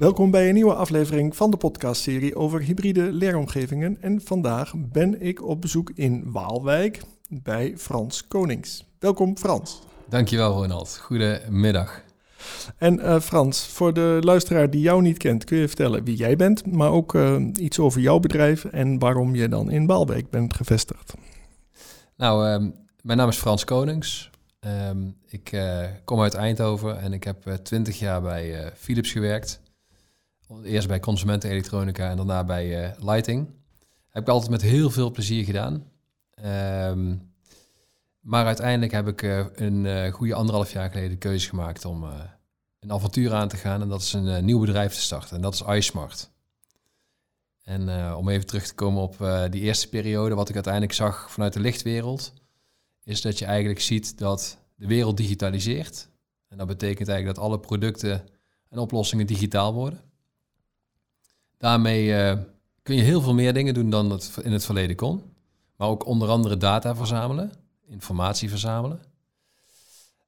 [0.00, 3.96] Welkom bij een nieuwe aflevering van de podcastserie over hybride leeromgevingen.
[4.00, 8.84] En vandaag ben ik op bezoek in Waalwijk bij Frans Konings.
[8.98, 9.82] Welkom Frans.
[10.08, 10.98] Dankjewel Ronald.
[10.98, 12.02] Goedemiddag.
[12.76, 16.36] En uh, Frans, voor de luisteraar die jou niet kent, kun je vertellen wie jij
[16.36, 20.54] bent, maar ook uh, iets over jouw bedrijf en waarom je dan in Waalwijk bent
[20.54, 21.14] gevestigd.
[22.16, 22.70] Nou, uh,
[23.02, 24.30] mijn naam is Frans Konings.
[24.90, 29.60] Um, ik uh, kom uit Eindhoven en ik heb twintig jaar bij Philips gewerkt.
[30.58, 33.50] Eerst bij consumentenelektronica en daarna bij Lighting.
[34.08, 35.90] Heb ik altijd met heel veel plezier gedaan.
[36.90, 37.32] Um,
[38.20, 42.04] maar uiteindelijk heb ik uh, een uh, goede anderhalf jaar geleden de keuze gemaakt om
[42.80, 43.80] een avontuur aan te gaan.
[43.80, 45.36] En dat is een nieuw bedrijf te starten.
[45.36, 46.30] En dat is iSmart.
[47.62, 49.16] En om even terug te komen op
[49.50, 52.32] die eerste periode, wat ik uiteindelijk zag vanuit de lichtwereld,
[53.04, 56.08] is dat je eigenlijk ziet dat de wereld digitaliseert.
[56.48, 58.24] En dat betekent eigenlijk dat alle producten
[58.68, 60.00] en oplossingen digitaal worden.
[61.60, 62.36] Daarmee
[62.82, 65.22] kun je heel veel meer dingen doen dan het in het verleden kon.
[65.76, 67.52] Maar ook onder andere data verzamelen
[67.90, 69.00] informatie verzamelen.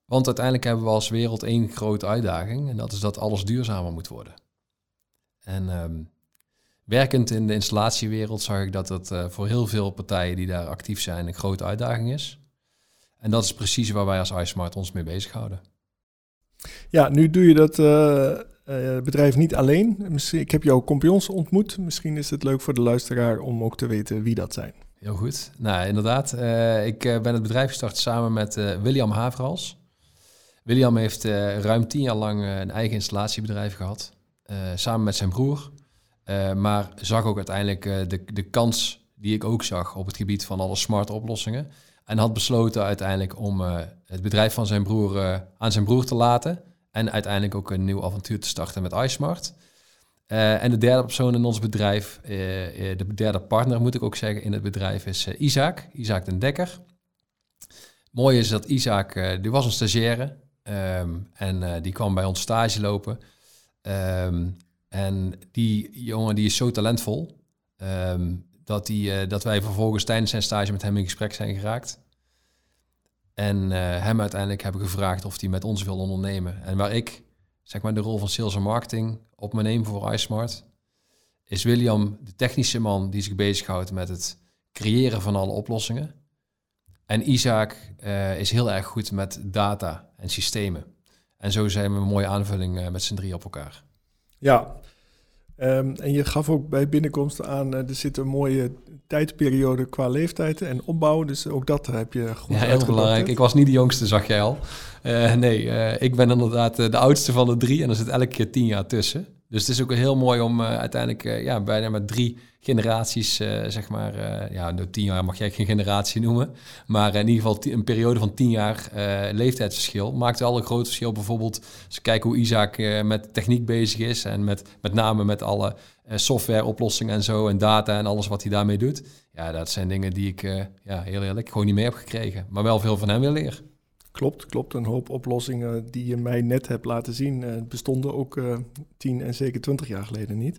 [0.04, 3.92] Want uiteindelijk hebben we als wereld één grote uitdaging en dat is dat alles duurzamer
[3.92, 4.34] moet worden.
[5.44, 6.10] En um,
[6.84, 10.66] werkend in de installatiewereld zag ik dat het uh, voor heel veel partijen die daar
[10.66, 12.38] actief zijn een grote uitdaging is.
[13.18, 15.60] En dat is precies waar wij als iSmart ons mee bezighouden.
[16.90, 18.38] Ja, nu doe je dat uh,
[18.72, 19.96] uh, bedrijf niet alleen.
[20.08, 21.78] Misschien, ik heb jouw compagnons ontmoet.
[21.78, 24.74] Misschien is het leuk voor de luisteraar om ook te weten wie dat zijn.
[24.98, 25.50] Heel goed.
[25.58, 26.34] Nou, inderdaad.
[26.34, 29.80] Uh, ik uh, ben het bedrijf gestart samen met William Haverhals.
[30.64, 31.24] William heeft
[31.60, 34.12] ruim tien jaar lang een eigen installatiebedrijf gehad.
[34.74, 35.70] samen met zijn broer.
[36.56, 40.60] maar zag ook uiteindelijk de, de kans die ik ook zag op het gebied van
[40.60, 41.70] alle smart oplossingen.
[42.04, 43.60] En had besloten uiteindelijk om
[44.04, 46.71] het bedrijf van zijn broer aan zijn broer te laten.
[46.92, 49.52] En uiteindelijk ook een nieuw avontuur te starten met iSmart.
[50.26, 52.28] Uh, en de derde persoon in ons bedrijf, uh,
[52.96, 56.78] de derde partner moet ik ook zeggen in het bedrijf, is Isaac, Isaac den Dekker.
[58.10, 62.80] Mooi is dat Isaac, die was een stagiaire um, en die kwam bij ons stage
[62.80, 63.18] lopen.
[63.82, 64.56] Um,
[64.88, 67.38] en die jongen die is zo talentvol
[67.76, 71.98] um, dat, die, dat wij vervolgens tijdens zijn stage met hem in gesprek zijn geraakt.
[73.34, 73.70] En
[74.00, 76.62] hem uiteindelijk hebben gevraagd of hij met ons wil ondernemen.
[76.62, 77.22] En waar ik
[77.62, 80.64] zeg maar de rol van sales en marketing op mijn neem voor iSmart,
[81.44, 84.38] is William de technische man die zich bezighoudt met het
[84.72, 86.14] creëren van alle oplossingen.
[87.06, 90.84] En Isaac uh, is heel erg goed met data en systemen.
[91.36, 93.84] En zo zijn we een mooie aanvulling uh, met z'n drie op elkaar.
[94.38, 94.76] Ja,
[95.56, 98.72] um, en je gaf ook bij binnenkomst aan, uh, er zit een mooie
[99.06, 101.24] tijdperiode qua leeftijd en opbouw.
[101.24, 103.28] Dus ook dat heb je goed Ja, heel belangrijk.
[103.28, 104.58] Ik was niet de jongste, zag jij al.
[105.02, 108.26] Uh, nee, uh, ik ben inderdaad de oudste van de drie en er zit elke
[108.26, 109.26] keer tien jaar tussen.
[109.52, 113.36] Dus het is ook heel mooi om uh, uiteindelijk ja, bijna met drie generaties,
[113.66, 114.14] zeg maar,
[114.52, 116.54] ja, door tien jaar mag jij geen generatie noemen,
[116.86, 118.88] maar in ieder geval een periode van tien jaar
[119.32, 121.12] leeftijdsverschil maakt wel een groot verschil.
[121.12, 125.42] Bijvoorbeeld als we kijken hoe Isaac met techniek bezig is en met, met name met
[125.42, 125.76] alle
[126.14, 129.02] softwareoplossingen en zo en data en alles wat hij daarmee doet.
[129.32, 130.42] Ja, dat zijn dingen die ik
[130.84, 133.71] ja, heel eerlijk gewoon niet mee heb gekregen, maar wel veel van hem wil leren.
[134.12, 134.74] Klopt, klopt.
[134.74, 138.56] Een hoop oplossingen die je mij net hebt laten zien, uh, bestonden ook uh,
[138.96, 140.58] tien en zeker twintig jaar geleden niet.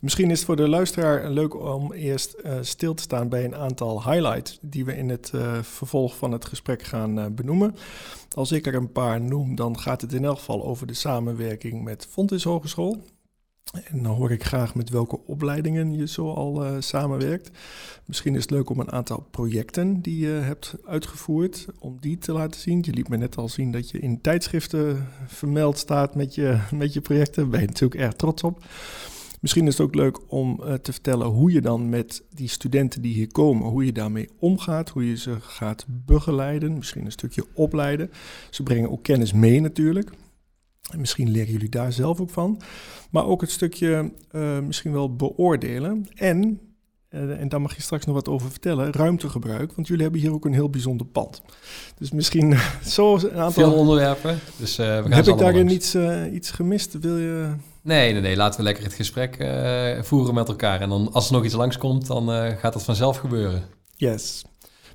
[0.00, 3.54] Misschien is het voor de luisteraar leuk om eerst uh, stil te staan bij een
[3.54, 7.74] aantal highlights die we in het vervolg van het gesprek gaan benoemen.
[8.34, 11.84] Als ik er een paar noem, dan gaat het in elk geval over de samenwerking
[11.84, 13.02] met Fontys Hogeschool.
[13.70, 17.50] En dan hoor ik graag met welke opleidingen je zo al uh, samenwerkt.
[18.04, 22.32] Misschien is het leuk om een aantal projecten die je hebt uitgevoerd, om die te
[22.32, 22.82] laten zien.
[22.86, 26.92] Je liet me net al zien dat je in tijdschriften vermeld staat met je, met
[26.92, 27.42] je projecten.
[27.42, 28.64] Daar ben je natuurlijk erg trots op.
[29.40, 33.02] Misschien is het ook leuk om uh, te vertellen hoe je dan met die studenten
[33.02, 37.44] die hier komen, hoe je daarmee omgaat, hoe je ze gaat begeleiden, misschien een stukje
[37.54, 38.10] opleiden.
[38.50, 40.10] Ze brengen ook kennis mee natuurlijk.
[40.92, 42.60] En misschien leren jullie daar zelf ook van.
[43.10, 46.08] Maar ook het stukje uh, misschien wel beoordelen.
[46.14, 46.60] En,
[47.10, 49.72] uh, en daar mag je straks nog wat over vertellen, ruimtegebruik.
[49.74, 51.42] Want jullie hebben hier ook een heel bijzonder pand.
[51.98, 53.50] Dus misschien zo een aantal...
[53.50, 54.38] Veel onderwerpen.
[54.56, 55.96] Dus, uh, we gaan Heb ik daarin iets,
[56.32, 56.98] iets gemist?
[56.98, 57.54] Wil je...
[57.82, 58.36] Nee, nee, nee.
[58.36, 59.36] Laten we lekker het gesprek
[60.00, 60.80] voeren met elkaar.
[60.80, 62.28] En dan, als er nog iets langskomt, dan
[62.58, 63.62] gaat dat vanzelf gebeuren.
[63.96, 64.44] Yes.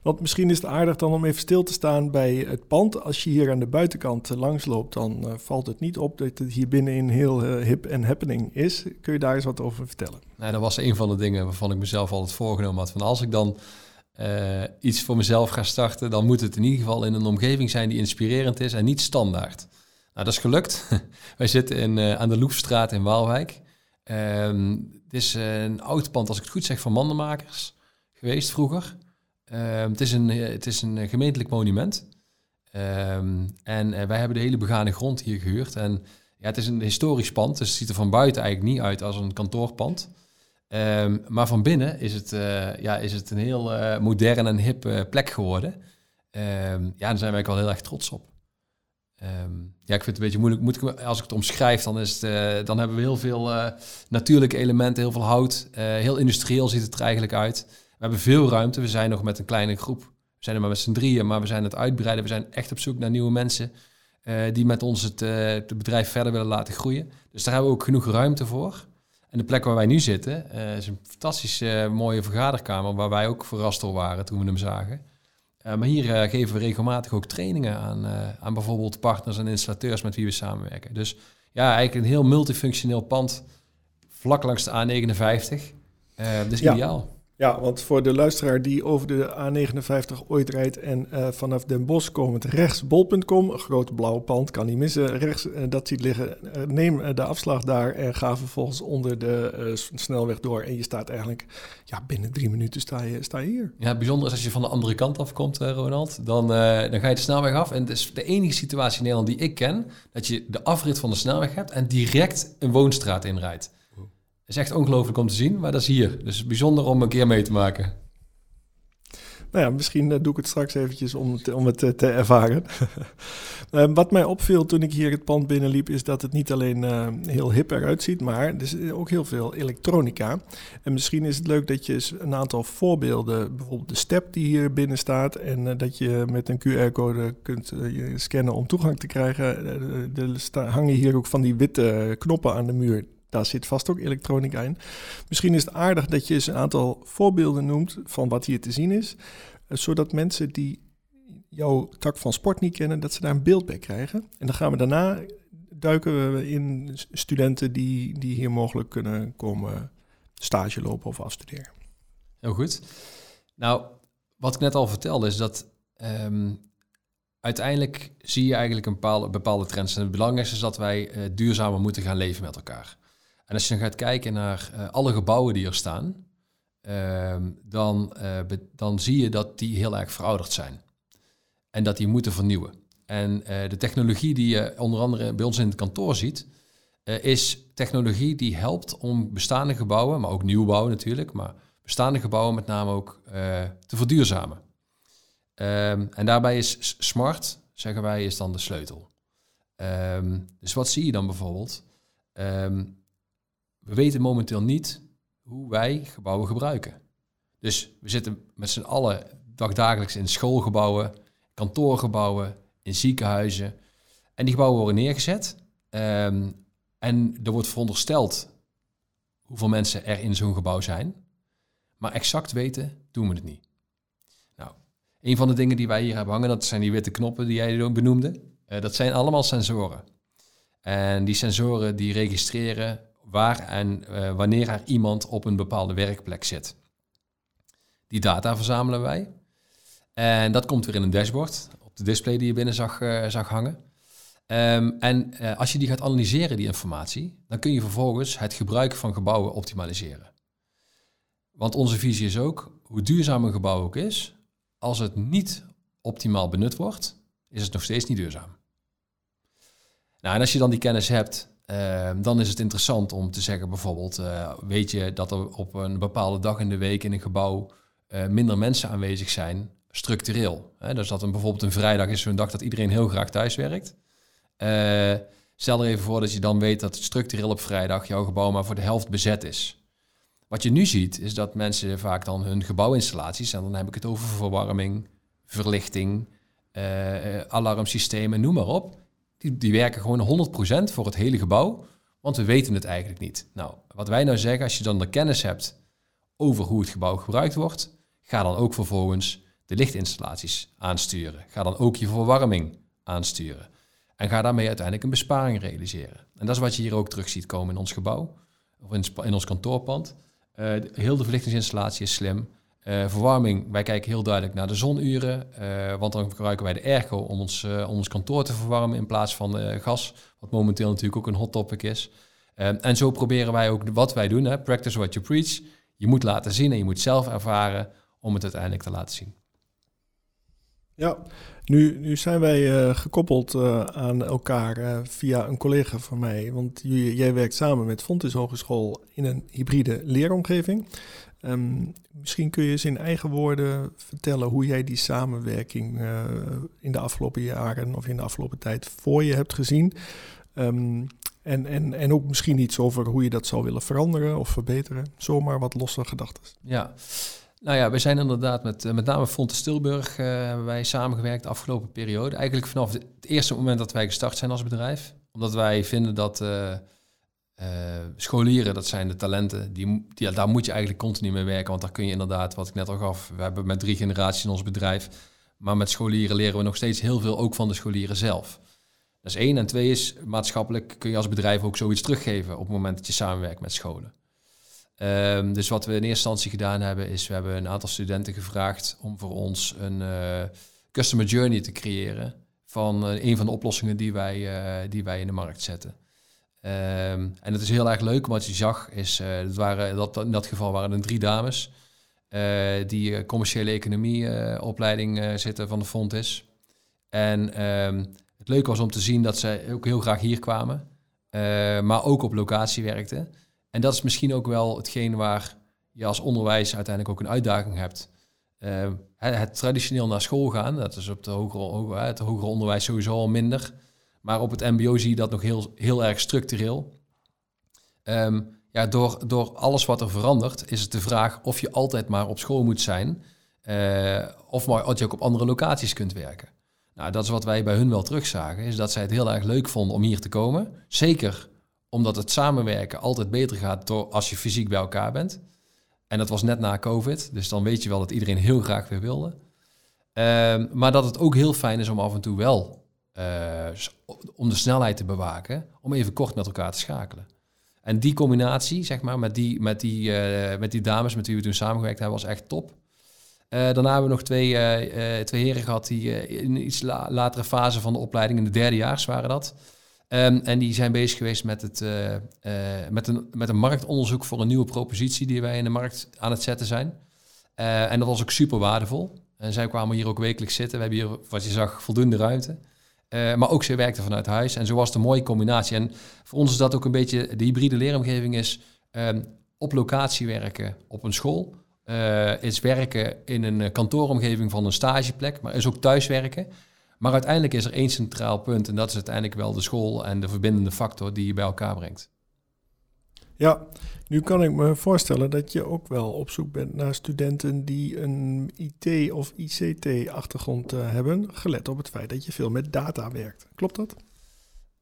[0.05, 3.01] Want misschien is het aardig dan om even stil te staan bij het pand.
[3.01, 6.17] Als je hier aan de buitenkant uh, langs loopt, dan uh, valt het niet op
[6.17, 8.83] dat het hier binnenin heel uh, hip en happening is.
[9.01, 10.19] Kun je daar eens wat over vertellen?
[10.37, 12.91] Nou, dat was een van de dingen waarvan ik mezelf altijd voorgenomen had.
[12.91, 13.57] Van als ik dan
[14.79, 17.89] iets voor mezelf ga starten, dan moet het in ieder geval in een omgeving zijn
[17.89, 19.67] die inspirerend is en niet standaard.
[20.13, 20.89] Nou, dat is gelukt.
[21.37, 23.61] Wij zitten in, aan de Loefstraat in Waalwijk.
[24.03, 24.71] Ehm,
[25.03, 27.75] het is een oud pand, als ik het goed zeg, van mandenmakers
[28.13, 28.95] geweest vroeger.
[29.45, 32.07] Ehm, het, is een, het is een gemeentelijk monument.
[32.71, 35.75] Ehm, en uh, wij hebben de hele begane grond hier gehuurd.
[35.75, 36.03] En
[36.37, 39.01] ja, het is een historisch pand, dus het ziet er van buiten eigenlijk niet uit
[39.01, 40.09] als een kantoorpand.
[40.67, 42.29] Um, maar van binnen is het,
[42.81, 45.73] ja, is het een heel uh, modern en hip plek geworden.
[46.31, 48.29] ja, daar zijn wij wel heel erg trots op.
[49.83, 50.61] ja, ik vind het een beetje moeilijk.
[50.61, 53.71] Moet ik, als ik het omschrijf, dan, is het, dan hebben we heel veel
[54.09, 55.67] natuurlijke elementen, heel veel hout.
[55.75, 57.67] heel industrieel ziet het er eigenlijk uit.
[58.05, 58.81] Hebben veel ruimte.
[58.81, 59.99] We zijn nog met een kleine groep.
[59.99, 62.23] We zijn er maar met z'n drieën, maar we zijn het uitbreiden.
[62.23, 63.71] We zijn echt op zoek naar nieuwe mensen
[64.23, 67.11] uh, die met ons het, uh, het, bedrijf verder willen laten groeien.
[67.31, 68.85] Dus daar hebben we ook genoeg ruimte voor.
[69.29, 73.27] En de plek waar wij nu zitten uh, is een fantastische mooie vergaderkamer waar wij
[73.27, 75.01] ook verrast door waren toen we hem zagen.
[75.63, 78.05] maar hier geven we regelmatig ook trainingen aan,
[78.39, 80.93] aan bijvoorbeeld partners en installateurs met wie we samenwerken.
[80.93, 81.15] Dus
[81.51, 83.43] ja, eigenlijk een heel multifunctioneel pand
[84.09, 85.61] vlak langs de A59.
[86.49, 86.73] dus ja.
[86.73, 87.14] ideaal.
[87.37, 91.85] Ja, want voor de luisteraar die over de A59 ooit rijdt en uh, vanaf Den
[91.85, 96.01] Bosch komend rechts bol.com, een grote blauwe pand, kan niet missen, rechts uh, dat ziet
[96.01, 100.61] liggen, uh, neem de afslag daar en ga vervolgens onder de snelweg door.
[100.61, 101.45] En je staat eigenlijk,
[101.83, 103.73] ja, binnen drie minuten sta je, sta je hier.
[103.79, 107.15] Ja, bijzonder is als je van de andere kant afkomt, Ronald, dan, dan ga je
[107.15, 107.71] de snelweg af.
[107.71, 110.99] En het is de enige situatie in Nederland die ik ken, dat je de afrit
[110.99, 113.73] van de snelweg hebt en direct een woonstraat inrijdt
[114.45, 116.23] is echt ongelooflijk om te zien, maar dat is hier.
[116.23, 118.03] Dus bijzonder om een keer mee te maken.
[119.55, 122.07] Nou ja, misschien eh, doe ik het straks eventjes om het, om het eh, te
[122.07, 122.63] ervaren.
[123.71, 126.83] uh, wat mij opviel toen ik hier het pand binnenliep, is dat het niet alleen
[127.27, 130.39] heel hip eruit ziet, maar er is ook heel veel elektronica.
[130.81, 134.73] En misschien is het leuk dat je een aantal voorbeelden, bijvoorbeeld de step die hier
[134.73, 137.73] binnen staat, en dat je met een QR-code kunt
[138.15, 139.65] scannen om toegang te krijgen.
[140.53, 143.99] er hangen hier ook van die witte knoppen aan de muur daar zit vast ook
[143.99, 144.77] elektronica in.
[145.29, 148.71] Misschien is het aardig dat je eens een aantal voorbeelden noemt van wat hier te
[148.71, 149.15] zien is,
[149.67, 150.83] eh, zodat mensen die
[151.49, 154.19] jouw tak van sport niet kennen, dat ze daar een beeld bij krijgen.
[154.37, 155.19] En dan gaan we daarna
[155.79, 159.91] duiken we in studenten die, die hier mogelijk kunnen komen
[160.33, 161.71] stage lopen of afstuderen.
[162.39, 162.81] Heel goed.
[163.55, 163.85] Nou,
[164.35, 165.67] wat ik net al vertelde is dat
[166.23, 166.59] um,
[167.39, 169.95] uiteindelijk zie je eigenlijk een bepaalde, bepaalde trends.
[169.95, 172.97] En het belangrijkste is dat wij uh, duurzamer moeten gaan leven met elkaar.
[173.45, 176.25] En als je dan gaat kijken naar uh, alle gebouwen die er staan,
[176.81, 178.39] uh, dan, uh,
[178.75, 180.81] dan zie je dat die heel erg verouderd zijn.
[181.69, 182.73] En dat die moeten vernieuwen.
[183.05, 186.47] En eh, de technologie die je onder andere bij ons in het kantoor ziet,
[187.03, 192.65] is technologie die helpt om bestaande gebouwen, maar ook nieuwbouw natuurlijk, maar bestaande gebouwen met
[192.65, 193.21] name ook
[193.85, 194.57] te verduurzamen.
[195.55, 199.09] Um, en daarbij is smart, zeggen wij, is dan de sleutel.
[199.75, 201.83] Um, dus wat zie je dan bijvoorbeeld?
[202.33, 203.04] Um,
[203.85, 205.01] we weten momenteel niet
[205.41, 207.01] hoe wij gebouwen gebruiken.
[207.59, 211.13] Dus we zitten met z'n allen dagdagelijks in schoolgebouwen,
[211.53, 213.73] kantoorgebouwen, in ziekenhuizen.
[214.33, 215.55] En die gebouwen worden neergezet.
[215.89, 216.65] Um,
[216.97, 218.49] en er wordt verondersteld
[219.41, 221.15] hoeveel mensen er in zo'n gebouw zijn.
[221.97, 223.67] Maar exact weten doen we het niet.
[224.55, 224.71] Nou,
[225.21, 227.55] een van de dingen die wij hier hebben hangen, dat zijn die witte knoppen die
[227.55, 228.41] jij benoemde.
[228.67, 230.03] Uh, dat zijn allemaal sensoren.
[230.81, 236.43] En die sensoren die registreren waar en uh, wanneer er iemand op een bepaalde werkplek
[236.43, 236.75] zit.
[238.07, 239.33] Die data verzamelen wij.
[240.13, 243.49] En dat komt weer in een dashboard op de display die je binnen zag, zag
[243.49, 243.83] hangen.
[244.47, 248.53] Um, en uh, als je die gaat analyseren, die informatie, dan kun je vervolgens het
[248.53, 250.33] gebruik van gebouwen optimaliseren.
[251.51, 254.35] Want onze visie is ook, hoe duurzaam een gebouw ook is,
[254.77, 255.63] als het niet
[256.01, 258.57] optimaal benut wordt, is het nog steeds niet duurzaam.
[260.19, 263.41] Nou, en als je dan die kennis hebt Ehm, dan is het interessant om te
[263.41, 267.13] zeggen, bijvoorbeeld, uh, weet je dat er op een bepaalde dag in de week in
[267.13, 267.71] een gebouw
[268.09, 270.73] uh, minder mensen aanwezig zijn, structureel.
[270.93, 273.95] Dus dat een, bijvoorbeeld een vrijdag is zo'n dag dat iedereen heel graag thuis werkt.
[274.57, 275.13] Uh,
[275.55, 278.65] stel er even voor dat je dan weet dat structureel op vrijdag jouw gebouw maar
[278.65, 279.83] voor de helft bezet is.
[280.47, 283.93] Wat je nu ziet, is dat mensen vaak dan hun gebouwinstallaties, en dan heb ik
[283.93, 285.07] het over verwarming,
[285.45, 286.29] verlichting,
[287.47, 289.04] alarmsystemen, noem maar op,
[289.37, 290.49] die, die werken gewoon
[290.89, 291.85] 100% voor het hele gebouw,
[292.19, 293.49] want we weten het eigenlijk niet.
[293.53, 295.83] Nou, wat wij nou zeggen, als je dan de kennis hebt
[296.37, 301.45] over hoe het gebouw gebruikt wordt, ga dan ook vervolgens de lichtinstallaties aansturen.
[301.47, 303.69] Ga dan ook je verwarming aansturen.
[304.15, 306.27] En ga daarmee uiteindelijk een besparing realiseren.
[306.35, 308.33] En dat is wat je hier ook terug ziet komen in ons gebouw,
[308.79, 308.93] of
[309.25, 310.15] in, ons kantoorpand.
[310.55, 312.49] Uh, heel de verlichtingsinstallatie is slim.
[312.85, 315.47] Verwarming, wij kijken heel duidelijk naar de zonuren,
[315.99, 319.35] want dan gebruiken wij de airco om ons, om ons kantoor te verwarmen in plaats
[319.35, 322.11] van gas, wat momenteel natuurlijk ook een hot topic is.
[322.55, 325.59] en zo proberen wij ook wat wij doen, hè, practice what you preach.
[325.95, 327.89] Je moet laten zien en je moet zelf ervaren
[328.19, 329.33] om het uiteindelijk te laten zien.
[330.95, 331.17] Ja,
[331.65, 333.55] nu, nu zijn wij gekoppeld
[333.93, 336.51] aan elkaar via een collega van mij.
[336.51, 340.87] Want jij werkt samen met Fontis Hogeschool in een hybride leeromgeving.
[341.47, 346.01] Um, misschien kun je eens in eigen woorden vertellen hoe jij die samenwerking
[346.79, 349.93] in de afgelopen jaren of in de afgelopen tijd voor je hebt gezien.
[350.53, 351.07] Um,
[351.45, 355.05] en, en, en ook misschien iets over hoe je dat zou willen veranderen of verbeteren.
[355.17, 356.43] Zomaar wat losse gedachten.
[356.61, 356.93] Ja,
[357.59, 361.43] nou ja, we zijn inderdaad met, eh, met name Fonte Stilburg uh, hebben wij samengewerkt
[361.43, 362.35] de afgelopen periode.
[362.35, 365.13] Eigenlijk vanaf het eerste moment dat wij gestart zijn als bedrijf.
[365.31, 366.43] Omdat wij vinden dat
[368.15, 371.69] scholieren, dat zijn de talenten, die, die, daar moet je eigenlijk continu mee werken.
[371.69, 374.43] Want daar kun je inderdaad, wat ik net al gaf, we hebben met drie generaties
[374.43, 375.09] in ons bedrijf.
[375.57, 378.59] Maar met scholieren leren we nog steeds heel veel, ook van de scholieren zelf.
[379.21, 379.57] Dat is één.
[379.57, 383.07] En twee is, maatschappelijk kun je als bedrijf ook zoiets teruggeven op het moment dat
[383.07, 384.13] je samenwerkt met scholen.
[384.97, 388.33] Um, dus wat we in eerste instantie gedaan hebben, is we hebben een aantal studenten
[388.33, 390.43] gevraagd om voor ons een uh,
[390.91, 392.33] customer journey te creëren
[392.65, 395.95] van uh, een van de oplossingen die wij, die wij in de markt zetten.
[396.65, 400.31] Um, en het is heel erg leuk, wat je zag, is, dat waren, dat, in
[400.31, 401.71] dat geval waren er drie dames
[402.87, 404.29] die commerciële economie
[404.61, 406.45] opleiding zitten van de Fontis.
[407.09, 410.87] En um, het leuke was om te zien dat zij ook heel graag hier kwamen,
[411.85, 413.33] maar ook op locatie werkten.
[413.69, 415.55] En dat is misschien ook wel hetgeen waar
[415.91, 418.09] je als onderwijs uiteindelijk ook een uitdaging hebt.
[418.59, 421.31] Uh, het traditioneel naar school gaan, dat is op de
[421.95, 423.73] het hogere onderwijs sowieso al minder.
[424.25, 426.99] Maar op het MBO zie je dat nog heel, heel erg structureel.
[428.03, 432.07] Um, ja, door, door alles wat er verandert, is het de vraag of je altijd
[432.07, 433.23] maar op school moet zijn.
[433.63, 436.49] Uh, of maar dat je ook op andere locaties kunt werken.
[436.93, 439.43] Nou, dat is wat wij bij hun wel terugzagen, is dat zij het heel erg
[439.43, 440.73] leuk vonden om hier te komen.
[440.87, 441.49] Zeker
[441.89, 445.39] omdat het samenwerken altijd beter gaat door als je fysiek bij elkaar bent.
[446.07, 448.89] En dat was net na COVID, dus dan weet je wel dat iedereen heel graag
[448.89, 449.37] weer wilde.
[450.13, 452.84] Ehm, maar dat het ook heel fijn is om af en toe wel
[453.17, 453.67] uh,
[454.35, 457.27] om de snelheid te bewaken, om even kort met elkaar te schakelen.
[457.81, 461.35] En die combinatie, zeg maar, met die, met die, uh, met die dames met wie
[461.35, 462.69] we toen samengewerkt hebben, was echt top.
[462.69, 462.75] Uh,
[463.49, 464.53] daarna hebben we nog twee,
[465.23, 469.05] twee heren gehad die in iets la latere fase van de opleiding, in de derdejaars
[469.05, 469.55] waren dat,
[470.09, 471.83] Um, en die zijn bezig geweest met, het,
[472.89, 476.31] met, een, met een marktonderzoek voor een nieuwe propositie die wij in de markt aan
[476.31, 476.93] het zetten zijn.
[477.55, 479.19] En dat was ook super waardevol.
[479.37, 480.79] En zij kwamen hier ook wekelijks zitten.
[480.79, 482.57] We hebben hier, wat je zag, voldoende ruimte.
[483.09, 484.55] Maar ook zij werkten vanuit huis.
[484.55, 485.77] En zo was het een mooie combinatie.
[485.77, 485.91] En
[486.23, 488.59] voor ons is dat ook een beetje, de hybride leeromgeving is
[488.91, 489.25] um,
[489.57, 491.55] op locatie werken op een school.
[492.41, 496.47] is werken in een kantooromgeving van een stageplek, maar is ook thuiswerken.
[496.97, 500.19] Maar uiteindelijk is er één centraal punt en dat is uiteindelijk wel de school en
[500.19, 502.09] de verbindende factor die je bij elkaar brengt.
[503.37, 503.61] Ja,
[504.07, 508.01] nu kan ik me voorstellen dat je ook wel op zoek bent naar studenten die
[508.01, 513.11] een IT- of ICT-achtergrond uh, hebben, gelet op het feit dat je veel met data
[513.11, 513.47] werkt.
[513.55, 513.95] Klopt dat?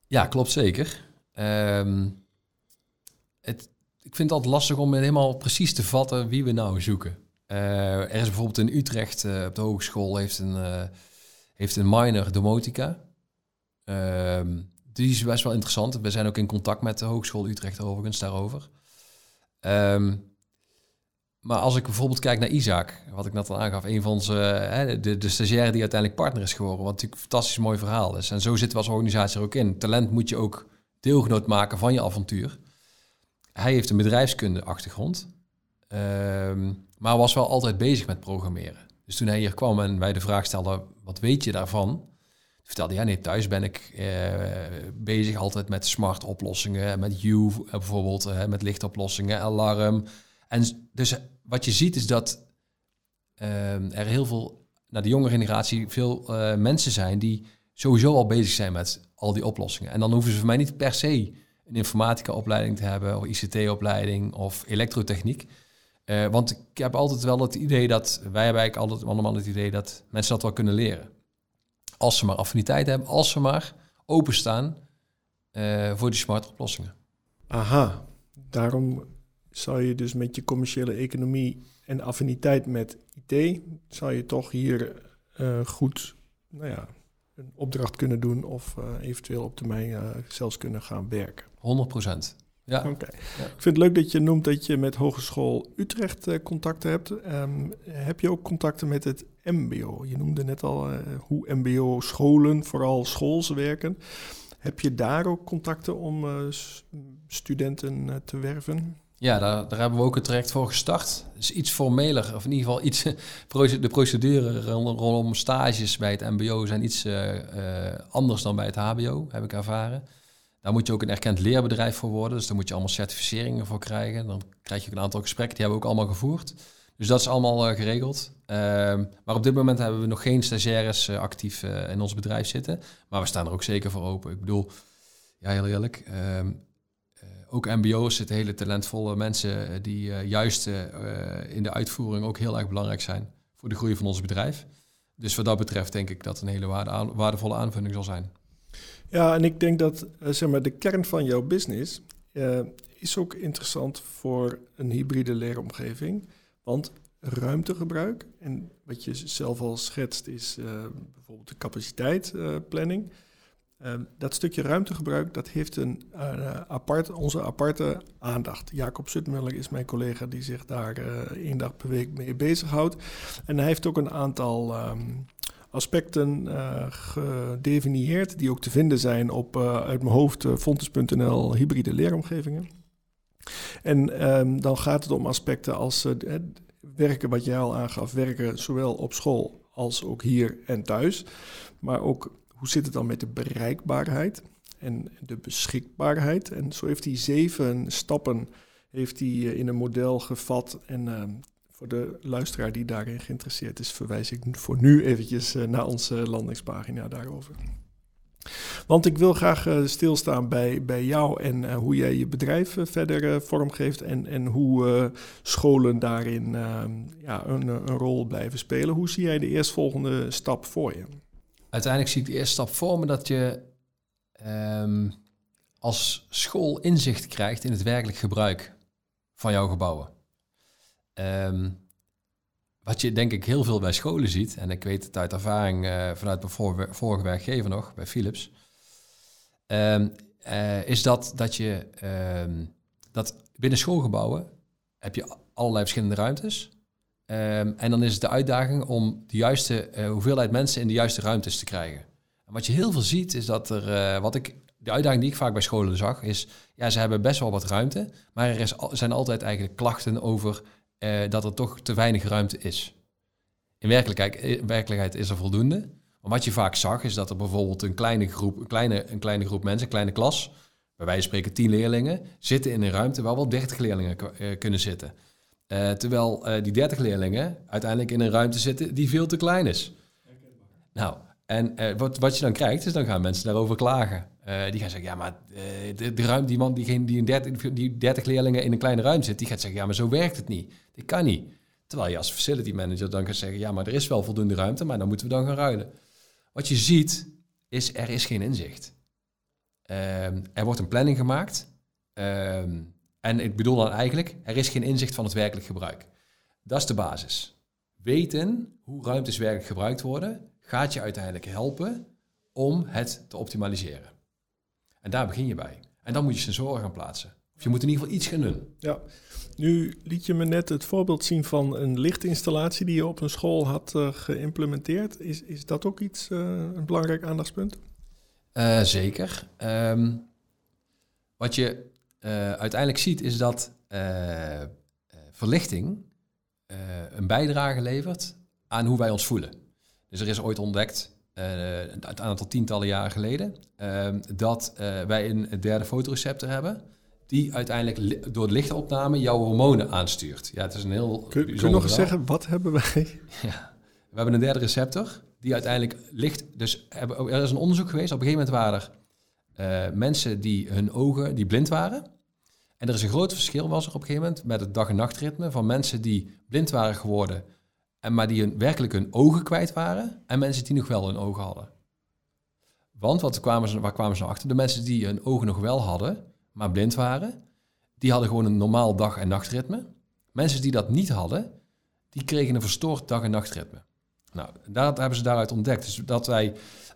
[0.07, 1.09] Ja, klopt zeker.
[1.39, 2.25] Um,
[3.41, 3.69] het,
[4.01, 7.17] ik vind het altijd lastig om helemaal precies te vatten wie we nou zoeken.
[7.47, 10.89] Uh, er is bijvoorbeeld in Utrecht uh, op de hogeschool heeft een
[11.53, 13.03] heeft een minor domotica.
[13.83, 14.59] Ehm,
[14.93, 15.99] die is best wel interessant.
[16.01, 18.69] We zijn ook in contact met de Hogeschool Utrecht overigens daarover.
[19.65, 20.31] Um,
[21.39, 24.33] maar als ik bijvoorbeeld kijk naar Isaac, wat ik net al aangaf, een van onze,
[25.01, 28.31] de, de stagiaire die uiteindelijk partner is geworden, wat natuurlijk een fantastisch mooi verhaal is.
[28.31, 29.77] En zo zitten we als organisatie er ook in.
[29.77, 32.59] Talent moet je ook deelgenoot maken van je avontuur.
[33.53, 35.27] Hij heeft een bedrijfskunde achtergrond,
[35.87, 38.87] um, maar was wel altijd bezig met programmeren.
[39.05, 42.09] Dus toen hij hier kwam en wij de vraag stelden, wat weet je daarvan?
[42.63, 44.33] Vertelde ja, nee, thuis ben ik eh,
[44.93, 50.03] bezig altijd met smart oplossingen, met U eh, bijvoorbeeld, uh, met lichtoplossingen, alarm.
[50.47, 52.51] En dus wat je ziet is dat
[53.35, 56.25] er heel veel, naar de jonge generatie, veel
[56.57, 59.91] mensen zijn die sowieso al bezig zijn met al die oplossingen.
[59.91, 61.33] En dan hoeven ze voor mij niet per se
[61.65, 65.47] een informatica-opleiding te hebben, of ICT-opleiding of elektrotechniek.
[66.31, 69.71] Want ik heb altijd wel het idee dat, wij hebben eigenlijk altijd allemaal het idee
[69.71, 71.09] dat mensen dat wel kunnen leren.
[72.03, 73.73] Als ze maar affiniteit hebben, als ze maar
[74.05, 74.77] openstaan
[75.51, 76.95] uh, voor die smart oplossingen.
[77.47, 78.05] Aha,
[78.49, 79.03] daarom
[79.51, 85.01] zou je dus met je commerciële economie en affiniteit met IT, zou je toch hier
[85.37, 86.15] uh, goed,
[86.49, 86.87] nou ja,
[87.35, 91.45] een opdracht kunnen doen of eventueel op termijn zelfs kunnen gaan werken.
[91.57, 92.35] 100 procent.
[92.63, 92.89] Ja.
[92.89, 93.05] Oké.
[93.05, 97.09] Ik vind het leuk dat je noemt dat je met Hogeschool Utrecht uh, contacten hebt.
[97.09, 100.05] Um, heb je ook contacten met het MBO?
[100.07, 103.97] Je noemde net al uh, hoe MBO-scholen, vooral schoolse werken.
[104.59, 106.51] Heb je daar ook contacten om uh,
[107.27, 108.97] studenten te werven?
[109.15, 111.25] Ja, daar, daar, hebben we ook een traject voor gestart.
[111.35, 113.03] Dus iets formeler, of in ieder geval iets.
[113.81, 117.07] de procedure rondom stages bij het MBO zijn iets
[118.09, 120.03] anders dan bij het HBO, heb ik ervaren.
[120.63, 122.37] Daar moet je ook een erkend leerbedrijf voor worden.
[122.37, 124.27] Dus daar moet je allemaal certificeringen voor krijgen.
[124.27, 126.53] Dan krijg je ook een aantal gesprekken, die hebben we ook allemaal gevoerd.
[126.97, 128.31] Dus dat is allemaal uh, geregeld.
[128.45, 132.13] Ehm, maar op dit moment hebben we nog geen stagiaires uh, actief uh, in ons
[132.13, 132.79] bedrijf zitten.
[133.09, 134.31] Maar we staan er ook zeker voor open.
[134.31, 134.69] Ik bedoel,
[135.39, 136.03] ja, heel eerlijk.
[136.05, 136.51] Ehm,
[137.49, 140.67] ook MBO's zitten hele talentvolle mensen die juist
[141.47, 144.65] in de uitvoering ook heel erg belangrijk zijn voor de groei van ons bedrijf.
[145.15, 146.65] Dus wat dat betreft denk ik dat een hele
[147.15, 148.31] waardevolle aanvulling zal zijn.
[149.09, 152.01] Ja, en ik denk dat zeg maar, de kern van jouw business
[152.99, 156.27] is ook interessant voor een hybride leeromgeving.
[156.63, 160.65] Want ruimtegebruik, en wat je zelf al schetst, is uh,
[161.13, 163.11] bijvoorbeeld de capaciteitsplanning.
[164.17, 166.03] dat stukje ruimtegebruik, dat heeft een,
[166.67, 168.71] apart, onze aparte aandacht.
[168.73, 170.97] Jacob Sutmeller is mijn collega die zich daar
[171.35, 172.95] één dag per week mee bezighoudt.
[173.45, 175.25] En hij heeft ook een aantal um,
[175.73, 181.55] aspecten uh, gedefinieerd, die ook te vinden zijn op uh, uit mijn hoofd uh, fontes.nl
[181.55, 182.82] hybride leeromgevingen.
[183.83, 186.07] En um, dan gaat het om aspecten als
[186.95, 191.25] werken, wat jij al aangaf, werken zowel op school als ook hier en thuis.
[191.79, 194.43] Maar ook hoe zit het dan met de bereikbaarheid
[194.79, 196.51] en de beschikbaarheid.
[196.51, 198.47] En zo heeft hij zeven stappen
[198.93, 201.29] heeft hij in een model gevat en ehm,
[201.71, 206.15] voor de luisteraar die daarin geïnteresseerd is, verwijs ik voor nu eventjes uh, naar onze
[206.15, 207.55] landingspagina daarover.
[208.87, 212.77] Want ik wil graag uh, stilstaan bij, bij jou en uh, hoe jij je bedrijf
[212.81, 218.95] verder vormgeeft en, en hoe scholen daarin ehm, ja, een, een, rol blijven spelen.
[218.95, 221.05] Hoe zie jij de eerstvolgende stap voor je?
[221.69, 223.61] Uiteindelijk zie ik de eerste stap voor me dat je
[224.47, 225.13] um,
[225.79, 228.73] als school inzicht krijgt in het werkelijk gebruik
[229.33, 230.09] van jouw gebouwen.
[231.13, 231.82] Um,
[232.83, 235.85] wat je denk ik heel veel bij scholen ziet, en ik weet het uit ervaring
[235.85, 238.51] uh, vanuit mijn vor vorige werkgever nog, bij Philips,
[239.67, 240.11] um,
[240.47, 241.87] uh, is dat, dat je
[242.43, 242.73] um,
[243.11, 244.47] dat binnen schoolgebouwen
[244.99, 246.71] heb je allerlei verschillende ruimtes.
[247.25, 250.93] Um, en dan is het de uitdaging om de juiste uh, hoeveelheid mensen in de
[250.93, 252.05] juiste ruimtes te krijgen.
[252.45, 255.37] En wat je heel veel ziet, is dat er, wat ik, de uitdaging die ik
[255.37, 259.11] vaak bij scholen zag, is, ja, ze hebben best wel wat ruimte, maar er zijn
[259.11, 260.61] altijd eigenlijk klachten over
[261.03, 262.95] uh, dat er toch te weinig ruimte is.
[263.77, 265.89] In werkelijkheid, in eh, werkelijkheid is er voldoende.
[266.21, 269.45] Wat je vaak zag, is dat er bijvoorbeeld een kleine groep, een kleine, een kleine
[269.45, 270.51] groep mensen, een kleine klas,
[270.95, 274.57] bij wijze van spreken tien leerlingen, zitten in een ruimte waar wel 30 leerlingen uh,
[274.57, 275.13] kunnen zitten.
[275.97, 279.93] Terwijl die 30 leerlingen uiteindelijk in een ruimte zitten die veel te klein is.
[280.93, 281.17] Nou,
[281.53, 284.27] en wat, wat je dan krijgt, is dan gaan mensen daarover klagen.
[284.47, 285.57] Uh, die gaan zeggen, ja, maar uh,
[285.95, 289.47] de, die man die, die, 30, die 30 leerlingen in een kleine ruimte zit, die
[289.47, 290.73] gaat zeggen, ja, maar zo werkt het niet.
[290.91, 291.53] Dit kan niet.
[291.87, 294.85] Terwijl je als facility manager dan gaat zeggen, ja, maar er is wel voldoende ruimte,
[294.85, 295.91] maar dan moeten we dan gaan ruilen.
[296.53, 297.27] Wat je ziet,
[297.69, 298.93] is er is geen inzicht.
[299.85, 301.67] Um, er wordt een planning gemaakt.
[302.13, 306.05] Um, en ik bedoel dan eigenlijk, er is geen inzicht van het werkelijk gebruik.
[306.63, 307.57] Dat is de basis.
[307.95, 312.07] Weten hoe ruimtes werkelijk gebruikt worden, gaat je uiteindelijk helpen
[312.51, 314.11] om het te optimaliseren.
[315.01, 315.79] En daar begin je bij.
[316.01, 317.33] En dan moet je sensoren gaan plaatsen.
[317.55, 318.75] Of je moet in ieder geval iets gaan doen.
[318.77, 318.99] Ja,
[319.55, 323.29] nu liet je me net het voorbeeld zien van een lichtinstallatie die je op een
[323.29, 325.19] school had uh, geïmplementeerd.
[325.19, 327.77] Is, is dat ook iets, uh, een belangrijk aandachtspunt?
[328.53, 329.47] Uh, zeker.
[329.57, 330.31] Um,
[331.37, 331.91] wat je
[332.57, 333.71] uiteindelijk ziet is dat
[335.31, 336.05] verlichting
[337.11, 338.35] een bijdrage levert
[338.67, 339.62] aan hoe wij ons voelen.
[340.13, 345.59] Dus er is ooit ontdekt een aantal tientallen jaren geleden, uh, dat uh, wij een
[345.59, 346.81] derde fotoreceptor hebben,
[347.27, 350.51] die uiteindelijk door de lichtopname jouw hormonen aanstuurt.
[350.53, 353.19] Ja, het is een heel Kun, kun je nog eens zeggen, wat hebben wij?
[353.41, 353.73] Ja,
[354.09, 356.43] we hebben een derde receptor, die uiteindelijk licht...
[356.55, 358.91] Dus er is een onderzoek geweest, op een gegeven moment waren
[359.55, 362.05] er uh, mensen die hun ogen, die blind waren.
[362.77, 364.89] En er is een groot verschil, was er op een gegeven moment, met het dag-
[364.89, 367.43] en nachtritme van mensen die blind waren geworden
[368.03, 371.17] en maar die hun, werkelijk hun ogen kwijt waren en mensen die nog wel hun
[371.17, 371.69] ogen hadden.
[372.99, 374.47] Want wat kwamen ze, waar kwamen ze achter?
[374.47, 377.43] De mensen die hun ogen nog wel hadden, maar blind waren,
[377.97, 379.85] die hadden gewoon een normaal dag- en nachtritme.
[380.31, 381.51] Mensen die dat niet hadden,
[382.09, 383.81] die kregen een verstoord dag- en nachtritme.
[384.31, 385.85] Nou, dat hebben ze daaruit ontdekt.
[385.85, 386.53] Dus dat wij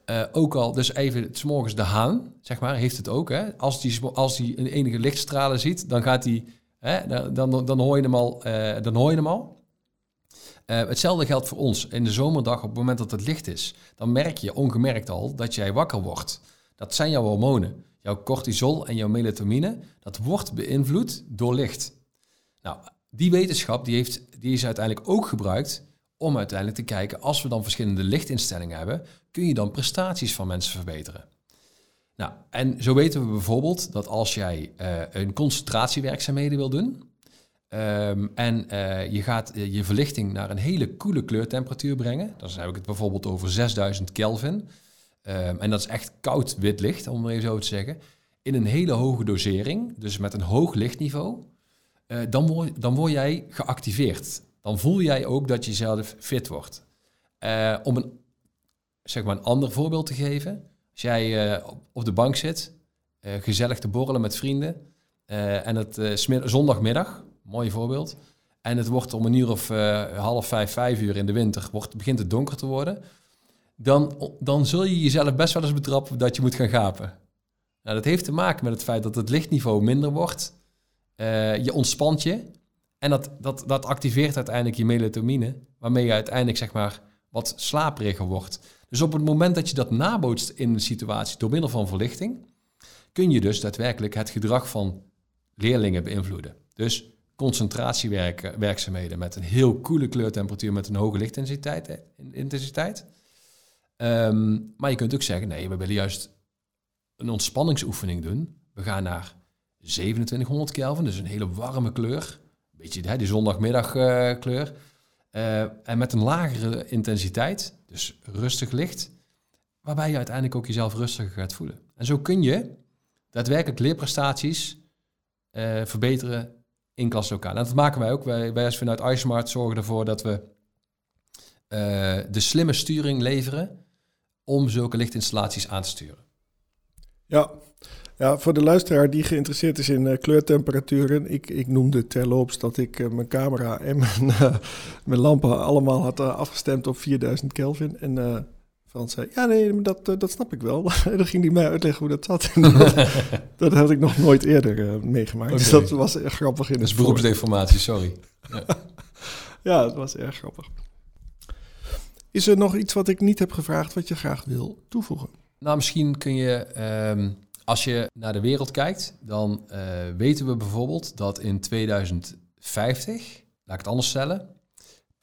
[0.10, 3.30] uh, ook al, dus even, s morgens de haan, zeg maar, heeft het ook.
[3.30, 3.58] Hè?
[3.58, 6.46] Als die, als die een enige lichtstralen ziet, dan gaat hij,
[6.80, 8.48] hè, dan, dan, hoor je hem al.
[8.48, 9.57] Uh, dan hoor je hem al.
[10.68, 11.88] Uh, hetzelfde geldt voor ons.
[11.88, 15.36] In de zomerdag, op het moment dat het licht is, dan merk je ongemerkt al
[15.36, 16.42] dat jij wakker wordt.
[16.76, 17.86] Dat zijn jouw hormonen.
[18.02, 21.94] Jouw cortisol en jouw melatonine, dat wordt beïnvloed door licht.
[22.62, 22.78] Nou,
[23.10, 25.84] die wetenschap die heeft, die is uiteindelijk ook gebruikt
[26.18, 30.48] om uiteindelijk te kijken, als we dan verschillende lichtinstellingen hebben, kun je dan prestaties van
[30.48, 31.26] mensen verbeteren.
[32.16, 37.07] Nou, en zo weten we bijvoorbeeld dat als jij uh, een concentratiewerkzaamheden wil doen,
[37.70, 42.50] um, en uh, je gaat uh, je verlichting naar een hele koele kleurtemperatuur brengen, dan
[42.50, 47.08] heb ik het bijvoorbeeld over 6000 Kelvin, um, en dat is echt koud wit licht,
[47.08, 47.98] om het even zo te zeggen,
[48.42, 51.44] in een hele hoge dosering, dus met een hoog lichtniveau,
[52.30, 56.86] dan, word, dan word jij geactiveerd dan voel jij ook dat je zelf fit wordt.
[57.84, 58.20] Om een,
[59.04, 60.70] zeg maar een ander voorbeeld te geven.
[60.92, 61.62] Als jij
[61.94, 62.74] op de bank zit,
[63.22, 64.94] gezellig te borrelen met vrienden.
[65.26, 66.00] en het
[66.44, 68.18] zondagmiddag, mooi voorbeeld.
[68.62, 69.68] En het wordt om een uur of
[70.16, 73.04] half vijf, vijf uur in de winter, wordt, begint het donker te worden.
[73.76, 77.14] Dan, dan zul je jezelf best wel eens betrappen dat je moet gaan gapen.
[77.84, 80.54] Nou, dat heeft te maken met het feit dat het lichtniveau minder wordt.
[81.62, 82.44] je ontspant je.
[83.00, 88.26] En dat, dat, dat activeert uiteindelijk je melatonine, waarmee je uiteindelijk zeg maar wat slaperiger
[88.26, 88.60] wordt.
[88.90, 92.46] Dus op het moment dat je dat nabootst in een situatie door middel van verlichting,
[93.12, 95.02] kun je dus daadwerkelijk het gedrag van
[95.56, 96.56] leerlingen beïnvloeden.
[96.74, 102.00] Dus concentratiewerkzaamheden met een heel koele kleurtemperatuur met een hoge lichtintensiteit.
[102.32, 103.06] Intensiteit.
[103.98, 106.30] Um, maar je kunt ook zeggen, nee, we willen juist
[107.16, 108.62] een ontspanningsoefening doen.
[108.74, 109.36] We gaan naar
[109.82, 112.40] 2700 Kelvin, dus een hele warme kleur
[112.78, 114.74] beetje hè, die zondagmiddagkleur.
[115.32, 119.12] Uh, en met een lagere intensiteit, dus rustig licht,
[119.82, 121.80] waarbij je uiteindelijk ook jezelf rustiger gaat voelen.
[121.96, 122.76] En zo kun je
[123.30, 124.78] daadwerkelijk leerprestaties
[125.52, 126.57] uh, verbeteren
[126.98, 127.56] in klaslokaal.
[127.56, 128.24] En dat maken wij ook.
[128.24, 133.86] Wij, wij als vanuit iSmart zorgen ervoor dat we uh, de slimme sturing leveren
[134.44, 136.26] om zulke lichtinstallaties aan te sturen.
[137.26, 137.52] Ja,
[138.18, 141.32] ja, voor de luisteraar die geïnteresseerd is in uh, kleurtemperaturen.
[141.32, 144.34] Ik, ik noemde terloops dat ik uh, mijn camera en mijn,
[145.06, 147.98] mijn lampen allemaal had afgestemd op 4000 Kelvin.
[147.98, 148.48] En
[148.98, 150.92] Frans zei, ja nee, dat, dat snap ik wel.
[151.12, 152.50] en dan ging hij mij uitleggen hoe dat zat.
[152.78, 153.08] dat,
[153.56, 155.52] dat had ik nog nooit eerder meegemaakt.
[155.52, 155.64] Okay.
[155.64, 156.70] Dus dat was erg grappig.
[156.70, 158.14] In dus beroepsdeformatie, sorry.
[158.50, 158.64] Ja.
[159.72, 160.68] ja, het was erg grappig.
[162.32, 165.30] Is er nog iets wat ik niet heb gevraagd wat je graag wil toevoegen?
[165.60, 166.68] Nou, misschien kun je...
[167.12, 169.78] Um als je naar de wereld kijkt, dan uh,
[170.18, 174.50] weten we bijvoorbeeld dat in 2050, laat ik het anders stellen,
[175.10, 175.20] 80%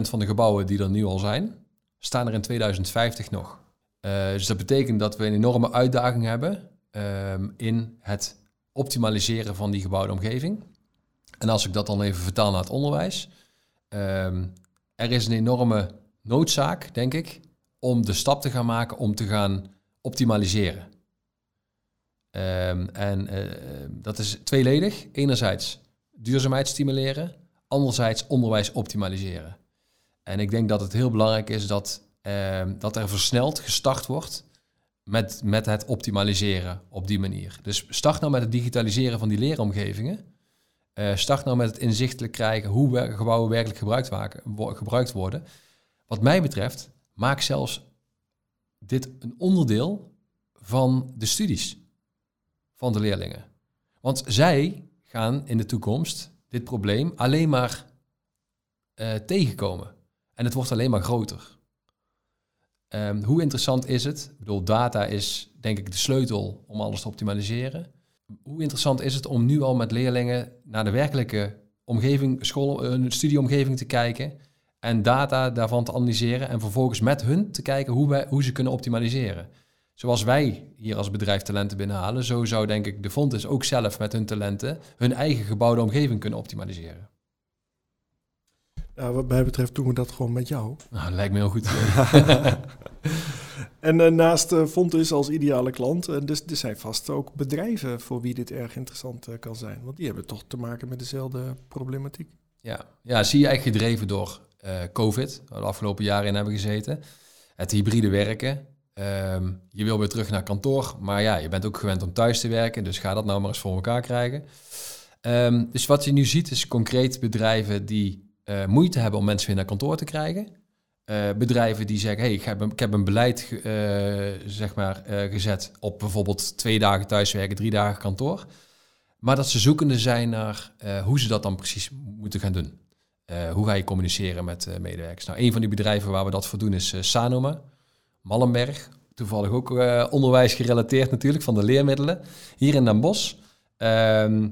[0.00, 1.54] van de gebouwen die er nu al zijn,
[1.98, 3.60] staan er in 2050 nog.
[4.00, 8.36] Uh, dus dat betekent dat we een enorme uitdaging hebben um, in het
[8.72, 10.62] optimaliseren van die gebouwde omgeving.
[11.38, 13.28] En als ik dat dan even vertaal naar het onderwijs,
[13.88, 14.52] um,
[14.94, 15.90] er is een enorme
[16.22, 17.40] noodzaak, denk ik,
[17.78, 19.66] om de stap te gaan maken om te gaan
[20.00, 20.88] optimaliseren.
[22.30, 23.44] Um, en uh,
[23.88, 25.06] dat is tweeledig.
[25.12, 25.80] Enerzijds
[26.10, 27.34] duurzaamheid stimuleren,
[27.68, 29.56] anderzijds onderwijs optimaliseren.
[30.28, 34.44] En ik denk dat het heel belangrijk is dat, uh, dat er versneld gestart wordt
[35.02, 37.58] met, met het optimaliseren op die manier.
[37.62, 40.24] Dus start nou met het digitaliseren van die leeromgevingen.
[40.94, 44.08] Uh, start nou met het inzichtelijk krijgen hoe gebouwen werkelijk gebruikt,
[44.78, 45.44] gebruikt worden.
[46.06, 47.86] Wat mij betreft, maak zelfs
[48.78, 50.14] dit een onderdeel
[50.52, 51.76] van de studies
[52.74, 53.44] van de leerlingen.
[54.00, 57.86] Want zij gaan in de toekomst dit probleem alleen maar
[58.94, 59.96] uh, tegenkomen.
[60.38, 61.58] En het wordt alleen maar groter.
[62.88, 64.28] Um, hoe interessant is het?
[64.32, 67.86] Ik bedoel, data is denk ik de sleutel om alles te optimaliseren.
[68.42, 73.12] Hoe interessant is het om nu al met leerlingen naar de werkelijke omgeving, school, een
[73.12, 74.32] studieomgeving te kijken
[74.80, 78.52] en data daarvan te analyseren en vervolgens met hun te kijken hoe, wij, hoe ze
[78.52, 79.48] kunnen optimaliseren
[79.94, 83.98] zoals wij hier als bedrijf talenten binnenhalen, zo zou denk ik de Fontes ook zelf
[83.98, 87.08] met hun talenten hun eigen gebouwde omgeving kunnen optimaliseren.
[88.98, 90.76] Ja, wat mij betreft doen we dat gewoon met jou.
[90.90, 91.68] Nou, lijkt me heel goed.
[93.80, 98.20] en uh, naast uh, als ideale klant, uh, dus, er zijn vast ook bedrijven voor
[98.20, 99.80] wie dit erg interessant kan zijn.
[99.84, 102.28] Want die hebben toch te maken met dezelfde problematiek.
[102.60, 104.40] Ja, ja zie je eigenlijk gedreven door
[104.92, 107.02] COVID, waar we de afgelopen jaren in hebben gezeten.
[107.56, 108.66] Het hybride werken,
[108.98, 112.40] Ehm, je wil weer terug naar kantoor, maar ja, je bent ook gewend om thuis
[112.40, 114.44] te werken, dus ga dat nou maar eens voor elkaar krijgen.
[115.20, 119.46] Ehm, dus wat je nu ziet is concreet bedrijven die uh, moeite hebben om mensen
[119.46, 120.48] weer naar kantoor te krijgen.
[121.04, 123.62] eh, bedrijven die zeggen, hey, ik, heb een, ik heb een beleid uh,
[124.46, 128.46] zeg maar, gezet op bijvoorbeeld twee dagen thuiswerken, drie dagen kantoor.
[129.18, 130.72] Maar dat ze zoekende zijn naar
[131.04, 132.78] hoe ze dat dan precies moeten gaan doen.
[133.52, 135.26] hoe ga je communiceren met medewerkers?
[135.26, 137.60] Nou, een van die bedrijven waar we dat voor doen is Sanoma,
[138.22, 138.88] Mallenberg.
[139.14, 139.70] Toevallig ook
[140.10, 142.20] onderwijs gerelateerd natuurlijk, van de leermiddelen.
[142.56, 143.34] Hier in Den Bosch.
[143.76, 144.48] Ehm,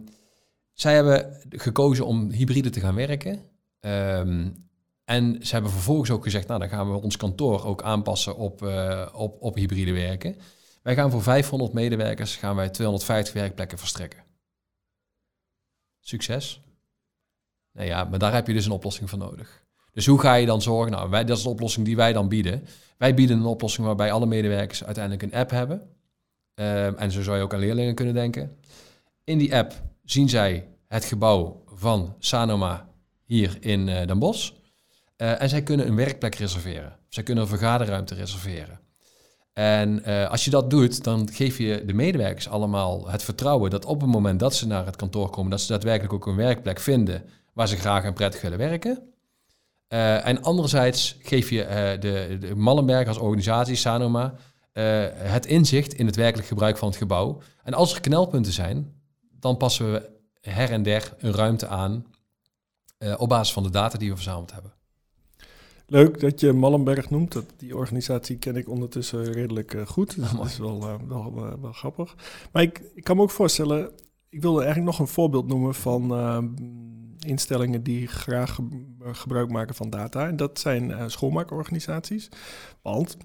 [0.73, 3.41] zij hebben gekozen om hybride te gaan werken.
[3.87, 4.65] Um,
[5.05, 8.63] en ze hebben vervolgens ook gezegd, nou dan gaan we ons kantoor ook aanpassen op,
[8.63, 10.37] uh, op, op hybride werken.
[10.83, 14.25] Wij gaan voor 500 medewerkers gaan wij 250 werkplekken verstrekken.
[16.01, 16.61] Succes.
[17.73, 19.65] Nou ja, maar daar heb je dus een oplossing voor nodig.
[19.93, 20.93] Dus hoe ga je dan zorgen?
[20.93, 22.65] Nou, wij, dat is de oplossing die wij dan bieden.
[22.97, 25.91] Wij bieden een oplossing waarbij alle medewerkers uiteindelijk een app hebben.
[26.55, 28.57] Uh, en zo zou je ook aan leerlingen kunnen denken.
[29.25, 32.89] In die app zien zij het gebouw van Sanoma
[33.27, 34.51] hier in uh, Den Bosch.
[35.17, 36.97] Uh, en zij kunnen een werkplek reserveren.
[37.09, 38.81] Zij kunnen een vergaderruimte reserveren.
[39.53, 43.85] En uh, als je dat doet, dan geef je de medewerkers allemaal het vertrouwen dat
[43.85, 46.81] op het moment dat ze naar het kantoor komen, dat ze daadwerkelijk ook een werkplek
[46.81, 49.13] vinden waar ze graag en prettig willen werken.
[49.89, 54.35] En anderzijds geef je de, de Mallenberg als organisatie, Sanoma,
[55.15, 57.41] het inzicht in het werkelijk gebruik van het gebouw.
[57.63, 58.93] En als er knelpunten zijn,
[59.41, 60.11] dan passen we
[60.41, 62.07] her en der een ruimte aan
[63.17, 64.73] op basis van de data die we verzameld hebben.
[65.87, 67.33] Leuk dat je Mallenberg noemt.
[67.33, 70.17] Dat, die organisatie ken ik ondertussen redelijk uh, goed.
[70.17, 72.15] Dus dat is wel, uh, wel, uh, wel, grappig.
[72.53, 73.91] Maar ik, ik, kan me ook voorstellen...
[74.29, 76.13] Ik wilde eigenlijk nog een voorbeeld noemen van
[77.19, 78.59] instellingen die graag
[79.01, 80.27] gebruik maken van data.
[80.27, 82.29] En dat zijn schoonmaakorganisaties.
[82.83, 83.17] Want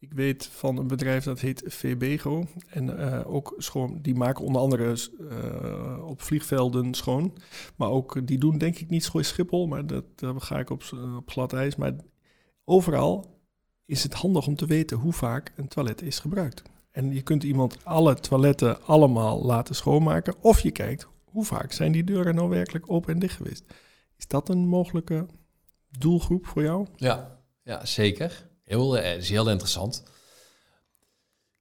[0.00, 2.46] ik weet van een bedrijf dat heet VBGO.
[2.68, 4.96] En ook schoon, die maken onder andere
[6.02, 7.36] op vliegvelden schoon.
[7.76, 10.04] Maar ook, die doen denk ik niet schoon Schiphol, maar dat,
[10.36, 10.82] ga ik op,
[11.16, 11.76] op glad ijs.
[11.76, 11.92] Maar
[12.64, 13.38] overal
[13.84, 16.62] is het handig om te weten hoe vaak een toilet is gebruikt.
[16.90, 20.34] En je kunt iemand alle toiletten allemaal laten schoonmaken.
[20.40, 23.64] Of je kijkt hoe vaak zijn die deuren nou werkelijk open en dicht geweest.
[24.16, 25.26] Is dat een mogelijke
[25.98, 26.86] doelgroep voor jou?
[26.96, 28.49] Ja, ja zeker.
[28.70, 30.02] Heel, het is heel interessant.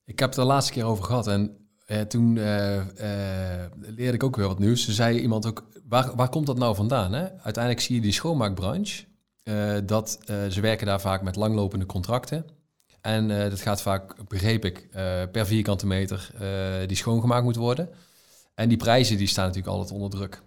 [0.06, 2.84] Ik heb het de laatste keer over gehad en uh, toen uh,
[3.80, 4.86] leerde ik ook weer wat nieuws.
[4.86, 7.14] Ze zei iemand ook, waar, waar komt dat nou vandaan?
[7.14, 7.32] Hè?
[7.32, 9.04] Uiteindelijk zie je die schoonmaakbranche,
[9.86, 10.20] dat
[10.50, 12.46] ze werken daar vaak met langlopende contracten.
[13.02, 14.90] En dat gaat vaak, begreep ik,
[15.32, 16.32] per vierkante meter
[16.88, 17.90] die schoongemaakt moet worden.
[18.56, 20.42] En die prijzen die staan natuurlijk altijd onder druk.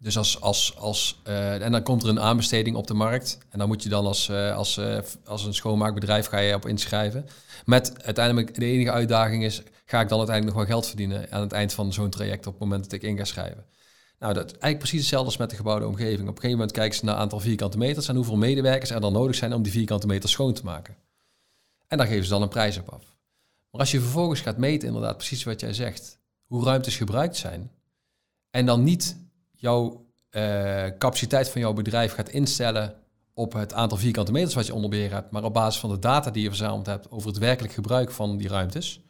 [0.00, 3.38] Dus als, als, als en dan komt er een aanbesteding op de markt.
[3.50, 4.80] En dan moet je dan als, als,
[5.24, 7.26] als een schoonmaakbedrijf ga je op inschrijven.
[7.64, 11.40] Met uiteindelijk de enige uitdaging is, ga ik dan uiteindelijk nog wel geld verdienen aan
[11.40, 13.64] het eind van zo'n traject op het moment dat ik in ga schrijven.
[14.18, 16.20] Nou, dat is eigenlijk precies hetzelfde als met de gebouwde omgeving.
[16.20, 19.00] Op een gegeven moment kijken ze naar het aantal vierkante meters en hoeveel medewerkers er
[19.00, 20.96] dan nodig zijn om die vierkante meters schoon te maken.
[21.86, 23.16] En daar geven ze dan een prijs op af.
[23.70, 27.70] Maar als je vervolgens gaat meten, inderdaad, precies wat jij zegt, hoe ruimtes gebruikt zijn,
[28.50, 29.16] en dan niet
[29.60, 32.94] jouw uh, capaciteit van jouw bedrijf gaat instellen
[33.34, 35.98] op het aantal vierkante meters wat je onder beheer hebt, maar op basis van de
[35.98, 39.00] data die je verzameld hebt over het werkelijk gebruik van die ruimtes,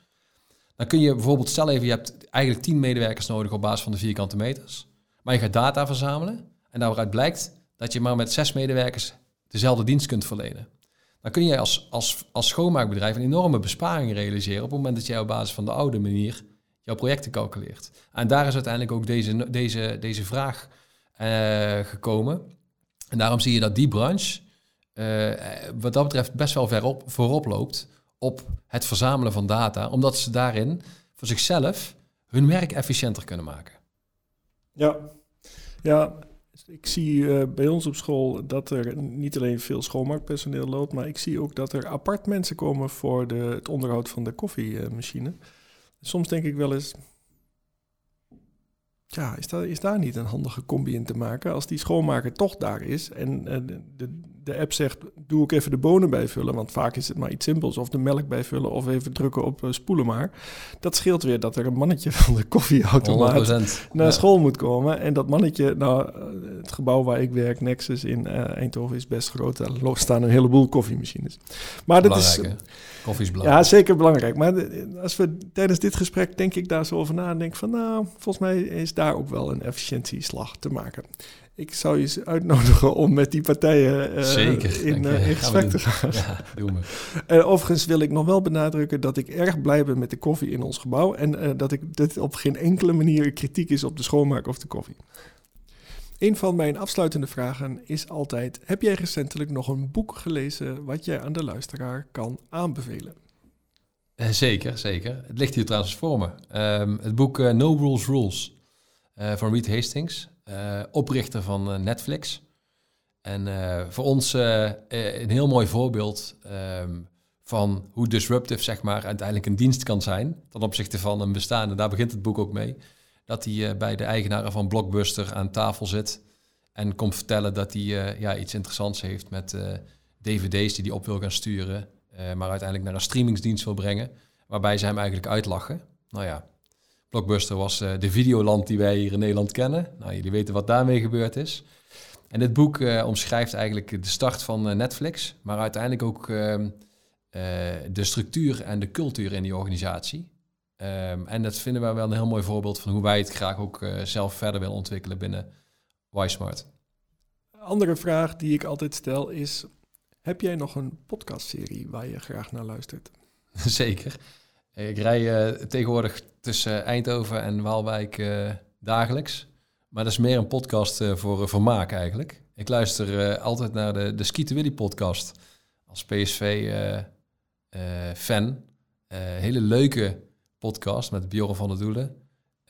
[0.77, 3.93] dan kun je bijvoorbeeld, stel even, je hebt eigenlijk 10 medewerkers nodig op basis van
[3.93, 4.87] de vierkante meters.
[5.23, 9.15] Maar je gaat data verzamelen en daaruit blijkt dat je maar met zes medewerkers
[9.49, 10.69] dezelfde dienst kunt verlenen.
[11.23, 15.07] Dan kun je als, als, als schoonmaakbedrijf een enorme besparing realiseren op het moment dat
[15.07, 16.45] jij op basis van de oude manier
[16.89, 17.91] jouw projecten calculeert.
[18.13, 20.69] En daar is uiteindelijk ook deze, deze, deze vraag
[21.21, 22.43] uh, gekomen.
[23.09, 24.41] En daarom zie je dat die branche,
[24.95, 25.33] uh,
[25.81, 30.19] wat dat betreft, best wel ver op, voorop loopt op het verzamelen van data, omdat
[30.19, 30.81] ze daarin
[31.15, 31.95] voor zichzelf
[32.27, 33.75] hun werk efficiënter kunnen maken.
[34.73, 34.97] Ja,
[35.83, 36.15] ja
[36.67, 41.09] ik zie uh, bij ons op school dat er niet alleen veel schoonmaakpersoneel loopt, maar
[41.09, 45.35] ik zie ook dat er apart mensen komen voor de, het onderhoud van de koffiemachine.
[46.01, 46.95] Soms denk ik wel eens,
[49.07, 51.53] ja, is, daar, is daar niet een handige combi in te maken?
[51.53, 53.45] Als die schoonmaker toch daar is en,
[53.97, 57.31] de, de app zegt, doe ik even de bonen bijvullen, want vaak is het maar
[57.31, 60.31] iets simpels, of de melk bijvullen of even drukken op uh, spoelen maar.
[60.81, 65.01] Dat scheelt weer dat er een mannetje van de koffieautomaat naar school moet komen.
[65.01, 66.11] En dat mannetje, nou,
[66.57, 69.57] het gebouw waar ik werk, Nexus in uh, Eindhoven, is best groot.
[69.57, 71.39] Daar staan een heleboel koffiemachines.
[71.85, 72.41] Maar dat is...
[73.05, 73.65] Koffie is belangrijk.
[73.65, 74.37] Ja, zeker belangrijk.
[74.37, 74.53] Maar
[75.03, 78.07] als we tijdens dit gesprek denk ik daar zo over na en denk van, nou,
[78.17, 81.05] volgens mij is daar ook wel een efficiëntieslag te maken.
[81.59, 85.79] Ik zou je uitnodigen om met die partijen uh, Zeker, in, uh, in gesprek te
[85.79, 86.11] gaan.
[86.13, 87.37] Ja, doen we.
[87.37, 90.51] Uh, overigens wil ik nog wel benadrukken dat ik erg blij ben met de koffie
[90.51, 91.15] in ons gebouw.
[91.15, 94.67] En dat ik dit op geen enkele manier kritiek is op de schoonmaak of de
[94.67, 94.97] koffie.
[96.19, 101.05] Een van mijn afsluitende vragen is altijd: heb jij recentelijk nog een boek gelezen wat
[101.05, 103.15] jij aan de luisteraar kan aanbevelen?
[104.15, 105.25] Eh, zeker, zeker.
[105.27, 106.31] Het ligt hier trouwens voor me.
[106.49, 108.57] Ehm, het boek No Rules Rules
[109.37, 110.29] van Reed Hastings,
[110.91, 112.43] oprichter van Netflix.
[113.21, 113.47] En
[113.93, 116.37] voor ons een heel mooi voorbeeld
[116.81, 117.09] um,
[117.43, 121.75] van hoe disruptive zeg maar, uiteindelijk een dienst kan zijn ten opzichte van een bestaande.
[121.75, 122.77] Daar begint het boek ook mee.
[123.25, 126.23] Dat hij bij de eigenaren van Blockbuster aan tafel zit
[126.73, 129.55] en komt vertellen dat hij ja, iets interessants heeft met
[130.23, 131.89] dvd's die hij op wil gaan sturen.
[132.11, 134.11] Eh, maar uiteindelijk naar een streamingsdienst wil brengen,
[134.47, 135.81] waarbij ze hem eigenlijk uitlachen.
[136.11, 136.47] Nou ja,
[137.09, 139.89] Blockbuster was uh, de videoland die wij hier in Nederland kennen.
[139.99, 141.65] Nou, jullie weten wat daarmee gebeurd is.
[142.29, 146.69] En dit boek uh, omschrijft eigenlijk de start van Netflix, maar uiteindelijk ook ehm,
[147.93, 150.29] de structuur en de cultuur in die organisatie.
[150.77, 153.59] Um, en dat vinden wij wel een heel mooi voorbeeld van hoe wij het graag
[153.59, 155.53] ook zelf verder willen ontwikkelen binnen
[156.13, 156.67] YSmart.
[157.59, 159.65] Andere vraag die ik altijd stel is:
[160.21, 163.11] heb jij nog een podcastserie waar je graag naar luistert?
[163.81, 164.17] Zeker.
[164.75, 169.47] Ik rij tegenwoordig tussen Eindhoven en Waalwijk uh, dagelijks.
[169.89, 172.43] Maar dat is meer een podcast uh, voor vermaak eigenlijk.
[172.55, 175.39] Ik luister altijd naar de, de Skieten Willy podcast.
[175.87, 177.05] Als PSV-fan.
[179.15, 180.21] hele leuke
[180.59, 182.17] podcast met Bjorn van der Doelen.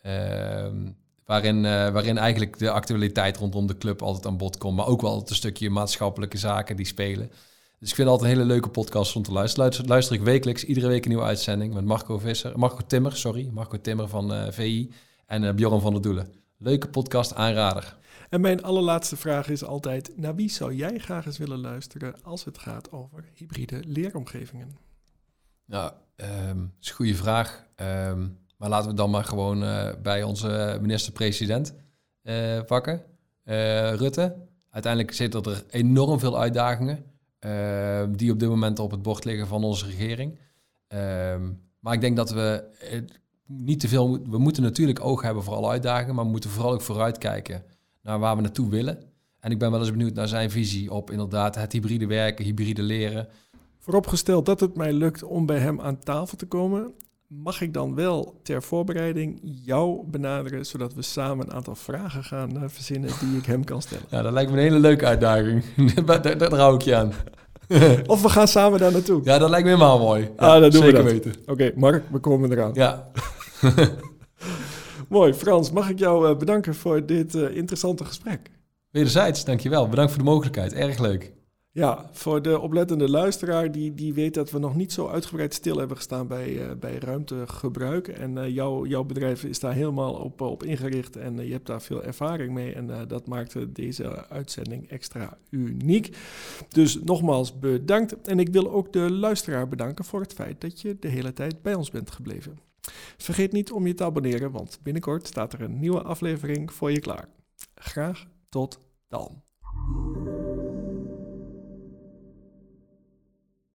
[0.03, 0.91] Ehm,
[1.25, 4.77] waarin, waarin eigenlijk de actualiteit rondom de club altijd aan bod komt.
[4.77, 7.31] Maar ook wel een stukje maatschappelijke zaken die spelen.
[7.79, 9.65] Dus ik vind het altijd een hele leuke podcast om te luisteren.
[9.65, 13.49] Luister, luister ik wekelijks, iedere week een nieuwe uitzending met Marco Visser, Marco Timmer, sorry,
[13.53, 14.93] Marco Timmer van uh, eh, VI
[15.27, 16.33] en uh, Bjorn van der Doelen.
[16.57, 17.97] Leuke podcast, aanrader.
[18.31, 22.45] En mijn allerlaatste vraag is altijd, naar wie zou jij graag eens willen luisteren als
[22.45, 24.77] het gaat over hybride leeromgevingen?
[25.65, 27.67] Nou, um, dat is een goede vraag.
[27.77, 31.75] Um, maar laten we dan maar gewoon uh, bij onze minister-president
[32.67, 33.03] pakken,
[33.97, 34.37] Rutte.
[34.71, 37.05] Uiteindelijk zitten er enorm veel uitdagingen.
[37.39, 40.39] Ehm, die op dit moment op het bord liggen van onze regering.
[40.89, 42.65] Ehm, maar ik denk dat we
[43.47, 44.19] niet te veel.
[44.29, 47.63] We moeten natuurlijk oog hebben voor alle uitdagingen, maar we moeten vooral ook vooruitkijken
[48.03, 49.03] naar waar we naartoe willen.
[49.41, 52.83] En ik ben wel eens benieuwd naar zijn visie op inderdaad het hybride werken, hybride
[52.83, 53.29] leren.
[53.79, 56.95] Vooropgesteld dat het mij lukt om bij hem aan tafel te komen,
[57.29, 62.57] mag ik dan wel ter voorbereiding jou benaderen, zodat we samen een aantal vragen gaan
[62.57, 64.05] uh, verzinnen die ik hem kan stellen?
[64.11, 65.65] Ja, dat lijkt me een hele leuke uitdaging.
[66.07, 67.13] daar, daar, hou ik je aan.
[68.07, 69.21] of we gaan samen daar naartoe.
[69.25, 70.31] Ja, dat lijkt me helemaal mooi.
[70.37, 71.35] ah, dat doen zeker we weten.
[71.47, 72.71] Oké, Mark, we komen eraan.
[72.75, 73.11] Ja.
[75.09, 78.51] mooi, Frans, mag ik jou uh, bedanken voor dit uh, interessante gesprek?
[78.91, 79.89] Wederzijds, dankjewel.
[79.89, 80.73] Bedankt voor de mogelijkheid.
[80.73, 81.33] Erg leuk.
[81.71, 85.79] Ja, voor de oplettende luisteraar die, die weet dat we nog niet zo uitgebreid stil
[85.79, 88.09] hebben gestaan bij, uh, bij ruimtegebruik.
[88.09, 88.49] En uh,
[88.87, 92.53] jouw bedrijf is daar helemaal op, op ingericht en uh, je hebt daar veel ervaring
[92.53, 92.75] mee.
[92.75, 96.17] En dat maakt deze uitzending extra uniek.
[96.69, 98.21] Dus nogmaals bedankt.
[98.21, 101.63] En ik wil ook de luisteraar bedanken voor het feit dat je de hele tijd
[101.63, 102.59] bij ons bent gebleven.
[103.17, 107.01] Vergeet niet om je te abonneren, want binnenkort staat er een nieuwe aflevering voor je
[107.01, 107.29] klaar.
[107.75, 109.43] Graag tot dan.